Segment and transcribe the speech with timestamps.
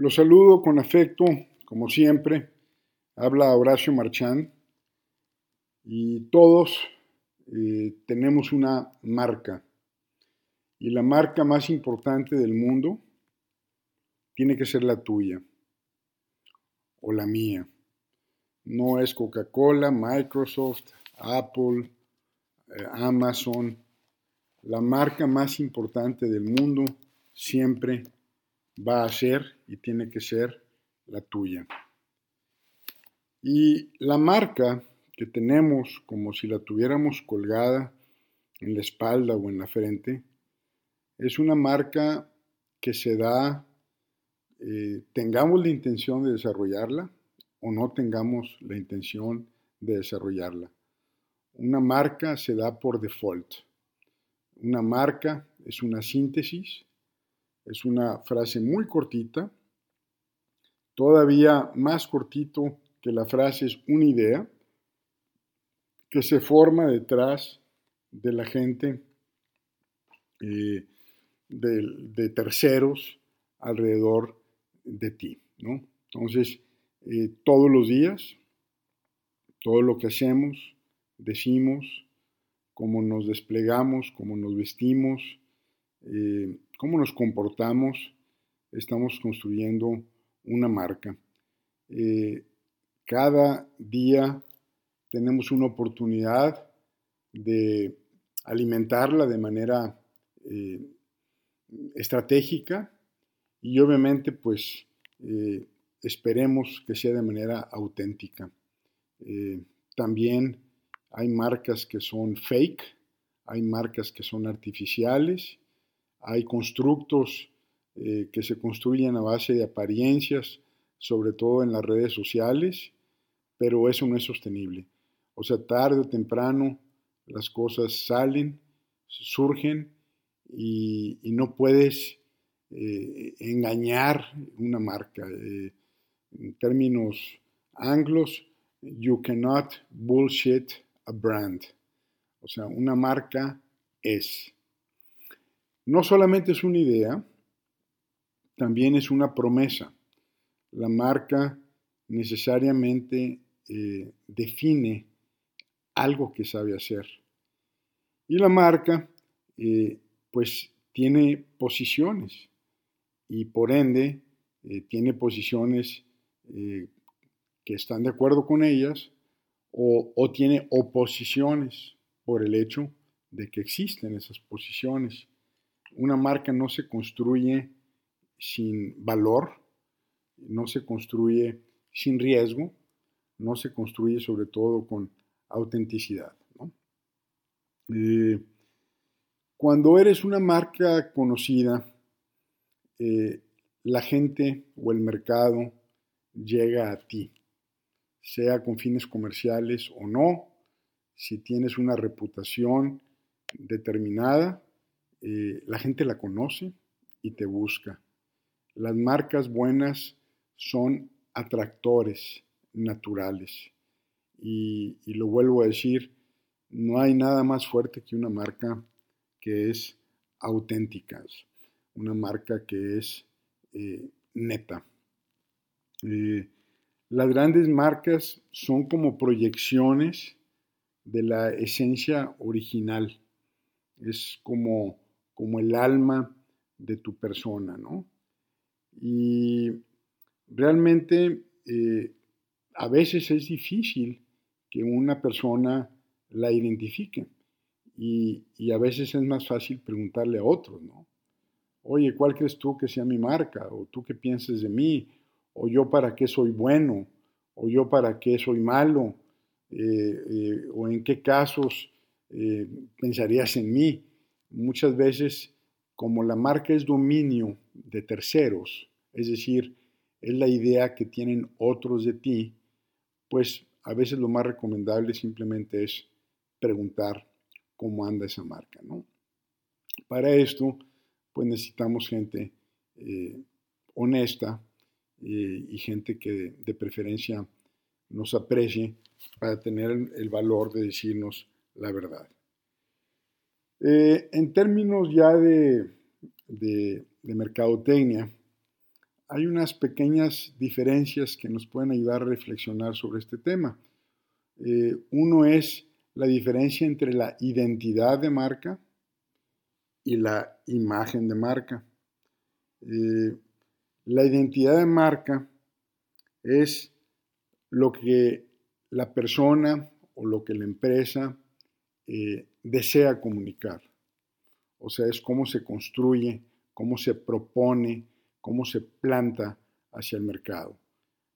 [0.00, 1.26] Los saludo con afecto,
[1.66, 2.48] como siempre.
[3.16, 4.50] Habla Horacio Marchán
[5.84, 6.80] y todos
[7.54, 9.62] eh, tenemos una marca.
[10.78, 12.98] Y la marca más importante del mundo
[14.34, 15.38] tiene que ser la tuya
[17.02, 17.68] o la mía.
[18.64, 21.90] No es Coca-Cola, Microsoft, Apple,
[22.68, 23.76] eh, Amazon.
[24.62, 26.86] La marca más importante del mundo
[27.34, 28.04] siempre
[28.86, 30.62] va a ser y tiene que ser
[31.06, 31.66] la tuya.
[33.42, 34.82] Y la marca
[35.12, 37.92] que tenemos como si la tuviéramos colgada
[38.60, 40.22] en la espalda o en la frente,
[41.18, 42.30] es una marca
[42.80, 43.66] que se da,
[44.58, 47.10] eh, tengamos la intención de desarrollarla
[47.60, 49.46] o no tengamos la intención
[49.80, 50.70] de desarrollarla.
[51.54, 53.54] Una marca se da por default.
[54.62, 56.84] Una marca es una síntesis
[57.70, 59.50] es una frase muy cortita,
[60.94, 64.48] todavía más cortito que la frase es una idea
[66.10, 67.60] que se forma detrás
[68.10, 69.00] de la gente,
[70.40, 70.84] eh,
[71.48, 73.18] de, terceros
[73.60, 74.36] alrededor
[74.84, 75.40] de ti.
[75.58, 75.84] ¿no?
[76.12, 76.60] Entonces,
[77.06, 78.36] eh, todos los días,
[79.62, 80.74] todo lo que hacemos,
[81.18, 81.86] decimos,
[82.74, 85.22] cómo nos desplegamos, cómo nos vestimos,
[86.02, 88.10] eh, cómo nos comportamos,
[88.72, 90.02] estamos construyendo
[90.44, 91.14] una marca.
[91.90, 92.42] Eh,
[93.04, 94.42] cada día
[95.10, 96.66] tenemos una oportunidad
[97.34, 97.98] de
[98.46, 100.00] alimentarla de manera
[100.46, 100.80] eh,
[101.94, 102.90] estratégica
[103.60, 104.86] y obviamente pues
[105.18, 105.66] eh,
[106.02, 108.50] esperemos que sea de manera auténtica.
[109.94, 110.56] también
[111.10, 112.82] hay marcas que son fake,
[113.44, 115.59] hay marcas que son artificiales
[116.22, 117.50] hay constructos
[117.96, 120.60] eh, que se construyen a base de apariencias,
[120.98, 122.92] sobre todo en las redes sociales,
[123.58, 124.86] pero eso no es sostenible.
[125.34, 126.78] O sea, tarde o temprano
[127.26, 128.60] las cosas salen,
[129.06, 129.92] surgen
[130.48, 132.18] y, no puedes
[132.70, 135.26] eh, engañar una marca.
[135.28, 135.72] Eh,
[136.38, 137.16] en términos
[137.74, 138.44] anglos,
[138.82, 140.72] you cannot bullshit
[141.06, 141.62] a brand.
[142.40, 143.60] O sea, una marca
[144.02, 144.52] es
[145.90, 147.24] no solamente es una idea,
[148.54, 149.92] también es una promesa.
[150.70, 151.58] La marca
[152.06, 155.06] necesariamente eh, define
[155.96, 157.06] algo que sabe hacer.
[158.28, 159.10] Y la marca,
[159.56, 159.98] eh,
[160.30, 162.48] pues, tiene posiciones
[163.28, 164.20] y por ende
[164.62, 166.04] eh, tiene posiciones
[167.64, 169.10] que están de acuerdo con ellas
[169.72, 172.92] o, o tiene oposiciones por el hecho
[173.30, 175.28] de que existen esas posiciones.
[175.96, 177.70] Una marca no se construye
[178.38, 179.52] sin valor,
[180.36, 181.60] no se construye
[181.92, 182.72] sin riesgo,
[183.38, 185.10] no se construye sobre todo con
[185.48, 186.32] autenticidad.
[187.88, 188.40] Eh,
[189.56, 191.84] cuando eres una marca conocida,
[192.98, 193.42] eh,
[193.82, 195.72] la gente o el mercado
[196.34, 197.32] llega a ti,
[198.20, 200.48] sea con fines comerciales o no,
[201.14, 203.02] si tienes una reputación
[203.58, 204.62] determinada,
[205.22, 206.72] eh, la gente la conoce
[207.22, 208.00] y te busca.
[208.74, 210.16] Las marcas buenas
[210.56, 213.72] son atractores naturales.
[214.38, 216.14] Y, lo vuelvo a decir,
[216.70, 218.82] no hay nada más fuerte que una marca
[219.40, 219.98] que es
[220.38, 221.22] auténtica,
[221.94, 223.26] una marca que es
[223.72, 224.84] eh, neta.
[226.02, 226.48] Eh,
[227.10, 230.36] las grandes marcas son como proyecciones
[231.04, 233.20] de la esencia original.
[234.00, 234.98] Es como
[235.40, 236.36] como el alma
[236.76, 238.04] de tu persona, ¿no?
[239.00, 239.70] Y
[240.48, 242.12] realmente eh,
[242.74, 244.20] a veces es difícil
[244.68, 245.88] que una persona
[246.28, 247.26] la identifique
[247.96, 251.06] y, a veces es más fácil preguntarle a otros, ¿no?
[251.84, 253.66] Oye, ¿cuál crees tú que sea mi marca?
[253.70, 255.08] ¿O tú qué piensas de mí?
[255.54, 257.06] ¿O yo para qué soy bueno?
[257.54, 259.14] ¿O yo para qué soy malo?
[259.70, 261.90] Eh, eh, ¿O en qué casos
[262.98, 264.04] pensarías en mí?
[264.50, 265.54] Muchas veces
[265.96, 269.76] como la marca es dominio de terceros, es decir,
[270.20, 272.54] es la idea que tienen otros de ti,
[273.28, 276.06] pues a veces lo más recomendable simplemente es
[276.58, 277.26] preguntar
[277.76, 279.04] cómo anda esa marca, ¿no?
[280.08, 280.78] Para esto,
[281.32, 282.52] pues necesitamos gente
[282.96, 283.40] eh,
[283.94, 284.62] honesta
[285.22, 287.46] eh, y gente que de preferencia
[288.10, 288.94] nos aprecie
[289.38, 292.28] para tener el valor de decirnos la verdad.
[293.80, 295.90] Eh, en términos ya de,
[296.46, 298.30] de, mercadotecnia,
[299.28, 303.78] hay unas pequeñas diferencias que nos pueden ayudar a reflexionar sobre este tema.
[304.58, 308.78] Eh, uno es la diferencia entre la identidad de marca
[310.04, 311.84] y la imagen de marca.
[312.82, 313.38] Eh,
[314.06, 315.48] la identidad de marca
[316.42, 316.92] es
[317.70, 318.46] lo que
[318.90, 321.38] la persona o lo que la empresa
[322.62, 323.80] desea comunicar.
[324.78, 326.42] O sea, es cómo se construye,
[326.74, 328.04] cómo se propone,
[328.40, 329.58] cómo se planta
[329.92, 330.76] hacia el mercado.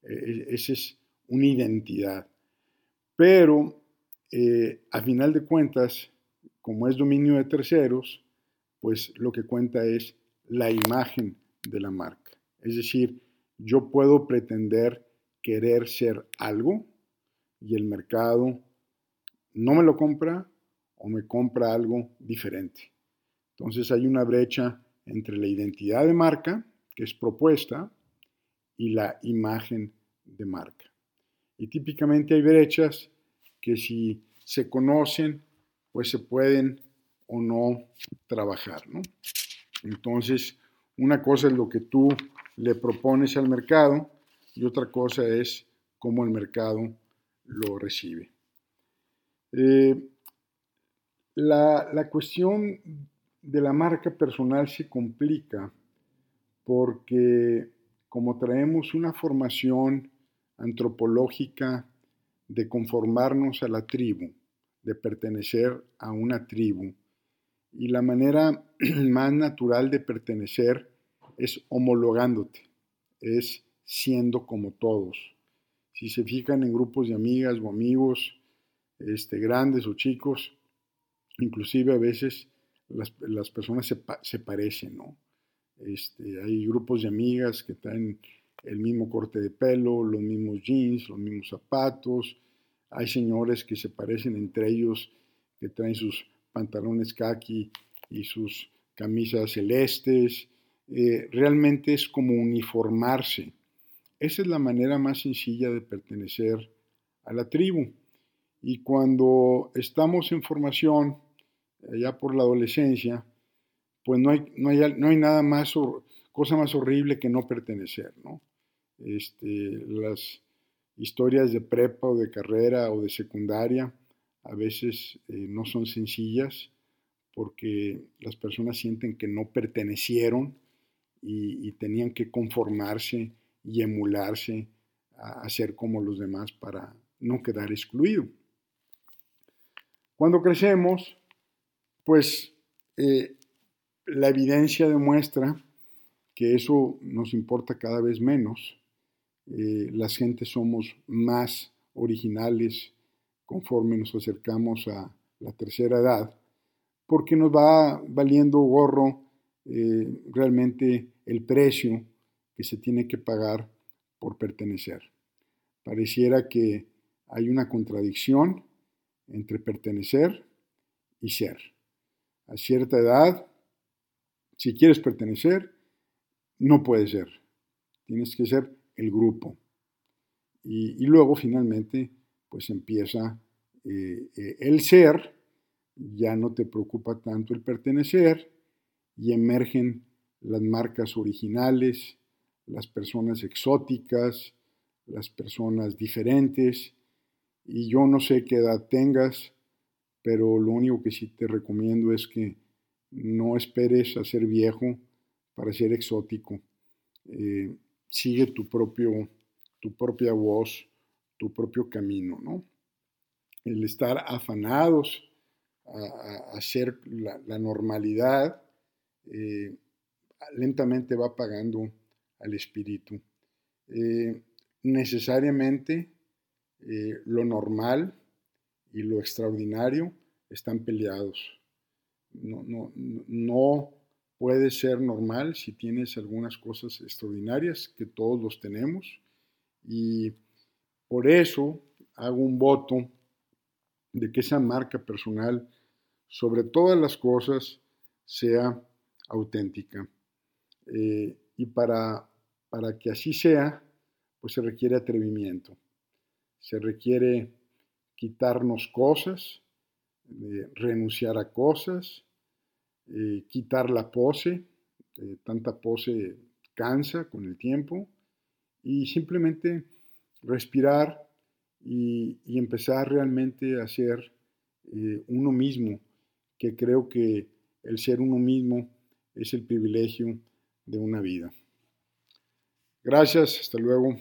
[0.03, 0.97] E, e, esa es
[1.29, 2.27] una identidad.
[3.17, 3.81] Pero,
[4.31, 6.11] eh, a final de cuentas,
[6.61, 8.23] como es dominio de terceros,
[8.81, 10.15] pues lo que cuenta es
[10.49, 11.37] la imagen
[11.69, 12.33] de la marca.
[12.63, 13.21] Es decir,
[13.59, 15.07] yo puedo pretender
[15.43, 16.85] querer ser algo
[17.61, 18.59] y el mercado
[19.53, 20.47] no me lo compra
[20.97, 22.93] o me compra algo diferente.
[23.57, 27.91] Entonces hay una brecha entre la identidad de marca, que es propuesta,
[28.77, 29.93] y la imagen
[30.25, 30.91] de marca.
[31.59, 33.11] Y típicamente hay brechas
[33.61, 35.43] que si se conocen,
[35.93, 36.81] pues se pueden
[37.27, 37.89] o no
[38.27, 38.83] trabajar,
[39.83, 40.59] Entonces,
[40.99, 42.09] una cosa es lo que tú
[42.57, 44.11] le propones al mercado
[44.55, 45.67] y otra cosa es
[45.99, 46.95] cómo el mercado
[47.47, 48.31] lo recibe.
[49.53, 49.97] Eh,
[51.35, 52.81] la, cuestión
[53.43, 55.73] de la marca personal se complica
[56.65, 57.69] porque
[58.09, 60.11] como traemos una formación
[60.59, 61.87] antropológica
[62.47, 64.33] de conformarnos a la tribu,
[64.83, 66.95] de pertenecer a una tribu,
[67.73, 68.65] y la manera
[69.09, 70.91] más natural de pertenecer
[71.37, 72.71] es homologándote,
[73.21, 75.35] es siendo como todos.
[75.93, 78.41] Si se fijan en grupos de amigas o amigos,
[79.01, 80.57] este, grandes o chicos,
[81.39, 82.49] inclusive a veces
[82.89, 85.17] las, personas se, se, parecen, ¿no?
[85.81, 88.19] Este, hay grupos de amigas que traen
[88.65, 92.37] el mismo corte de pelo, los mismos jeans, los mismos zapatos.
[92.91, 95.11] Hay señores que se parecen entre ellos,
[95.59, 97.73] que traen sus pantalones khaki
[98.11, 100.49] y sus camisas celestes.
[100.89, 103.53] Eh, realmente es como uniformarse.
[104.21, 106.71] Esa es la manera más sencilla de pertenecer
[107.25, 107.93] a la tribu.
[108.67, 111.19] Y cuando estamos en formación,
[112.01, 113.23] ya por la adolescencia,
[114.03, 115.75] pues no hay, no hay, no hay nada más,
[116.33, 118.41] cosa más horrible que no pertenecer, ¿no?
[119.05, 120.41] Este, las
[120.97, 123.93] historias de prepa o de carrera o de secundaria
[124.45, 126.71] a veces eh, no son sencillas
[127.35, 130.57] porque las personas sienten que no pertenecieron
[131.21, 133.33] y, tenían que conformarse
[133.63, 134.69] y emularse
[135.17, 138.27] a, a ser como los demás para no quedar excluido.
[140.17, 141.17] Cuando crecemos,
[142.05, 142.53] pues
[142.97, 143.35] eh,
[144.07, 145.61] la evidencia demuestra
[146.35, 148.79] que eso nos importa cada vez menos.
[149.47, 152.93] Eh, las gentes somos más originales
[153.45, 156.35] conforme nos acercamos a la tercera edad,
[157.07, 159.21] porque nos va valiendo gorro
[159.65, 162.03] eh, realmente el precio
[162.57, 163.69] que se tiene que pagar
[164.19, 165.03] por pertenecer.
[165.83, 166.87] Pareciera que
[167.29, 168.65] hay una contradicción
[169.29, 170.45] entre pertenecer
[171.21, 171.75] y ser
[172.49, 173.47] a cierta edad,
[174.57, 175.73] si quieres pertenecer,
[176.59, 177.29] no puedes ser.
[178.07, 179.57] Tienes que ser el grupo.
[180.63, 182.11] Y, luego finalmente,
[182.49, 183.39] pues empieza
[183.85, 185.35] eh, eh, el ser,
[185.97, 188.51] ya no te preocupa tanto el pertenecer
[189.17, 190.05] y emergen
[190.41, 192.17] las marcas originales,
[192.67, 194.55] las personas exóticas,
[195.07, 196.95] las personas diferentes.
[197.65, 199.53] Y yo no sé qué edad tengas,
[200.23, 202.57] pero lo único que sí te recomiendo es que
[203.11, 204.99] no esperes a ser viejo
[205.55, 206.61] para ser exótico.
[207.27, 207.75] Eh,
[208.09, 209.29] sigue tu, propio,
[209.81, 210.87] tu propia voz,
[211.39, 212.65] tu propio camino, ¿no?
[213.65, 215.23] El estar afanados
[215.87, 218.63] a, hacer la, normalidad
[219.31, 219.75] eh,
[220.57, 221.91] lentamente va apagando
[222.41, 223.21] al espíritu.
[223.89, 224.43] Eh,
[224.83, 226.14] necesariamente
[226.87, 228.15] lo normal
[228.93, 230.13] y lo extraordinario
[230.51, 231.59] están peleados.
[232.33, 233.91] No, no, no
[234.39, 239.21] puede ser normal si tienes algunas cosas extraordinarias, que todos los tenemos.
[239.87, 240.33] Y
[241.09, 241.81] por eso
[242.17, 243.09] hago un voto
[244.13, 245.69] de que esa marca personal,
[246.29, 247.81] sobre todas las cosas,
[248.25, 248.81] sea
[249.29, 250.09] auténtica.
[250.87, 252.29] Eh, y para,
[252.69, 253.83] para que así sea,
[254.41, 255.77] pues se requiere atrevimiento,
[256.65, 257.51] se requiere
[258.17, 259.61] quitarnos cosas,
[260.75, 262.25] renunciar a cosas,
[263.09, 264.65] eh, quitar la pose,
[265.19, 266.37] eh, tanta pose
[266.75, 268.09] cansa con el tiempo
[268.83, 269.85] y simplemente
[270.43, 271.29] respirar
[271.85, 274.33] y, empezar realmente a ser
[274.91, 276.01] eh, uno mismo,
[276.59, 277.47] que creo que
[277.83, 278.89] el ser uno mismo
[279.35, 280.39] es el privilegio
[280.87, 281.53] de una vida.
[283.03, 284.17] Gracias, hasta luego.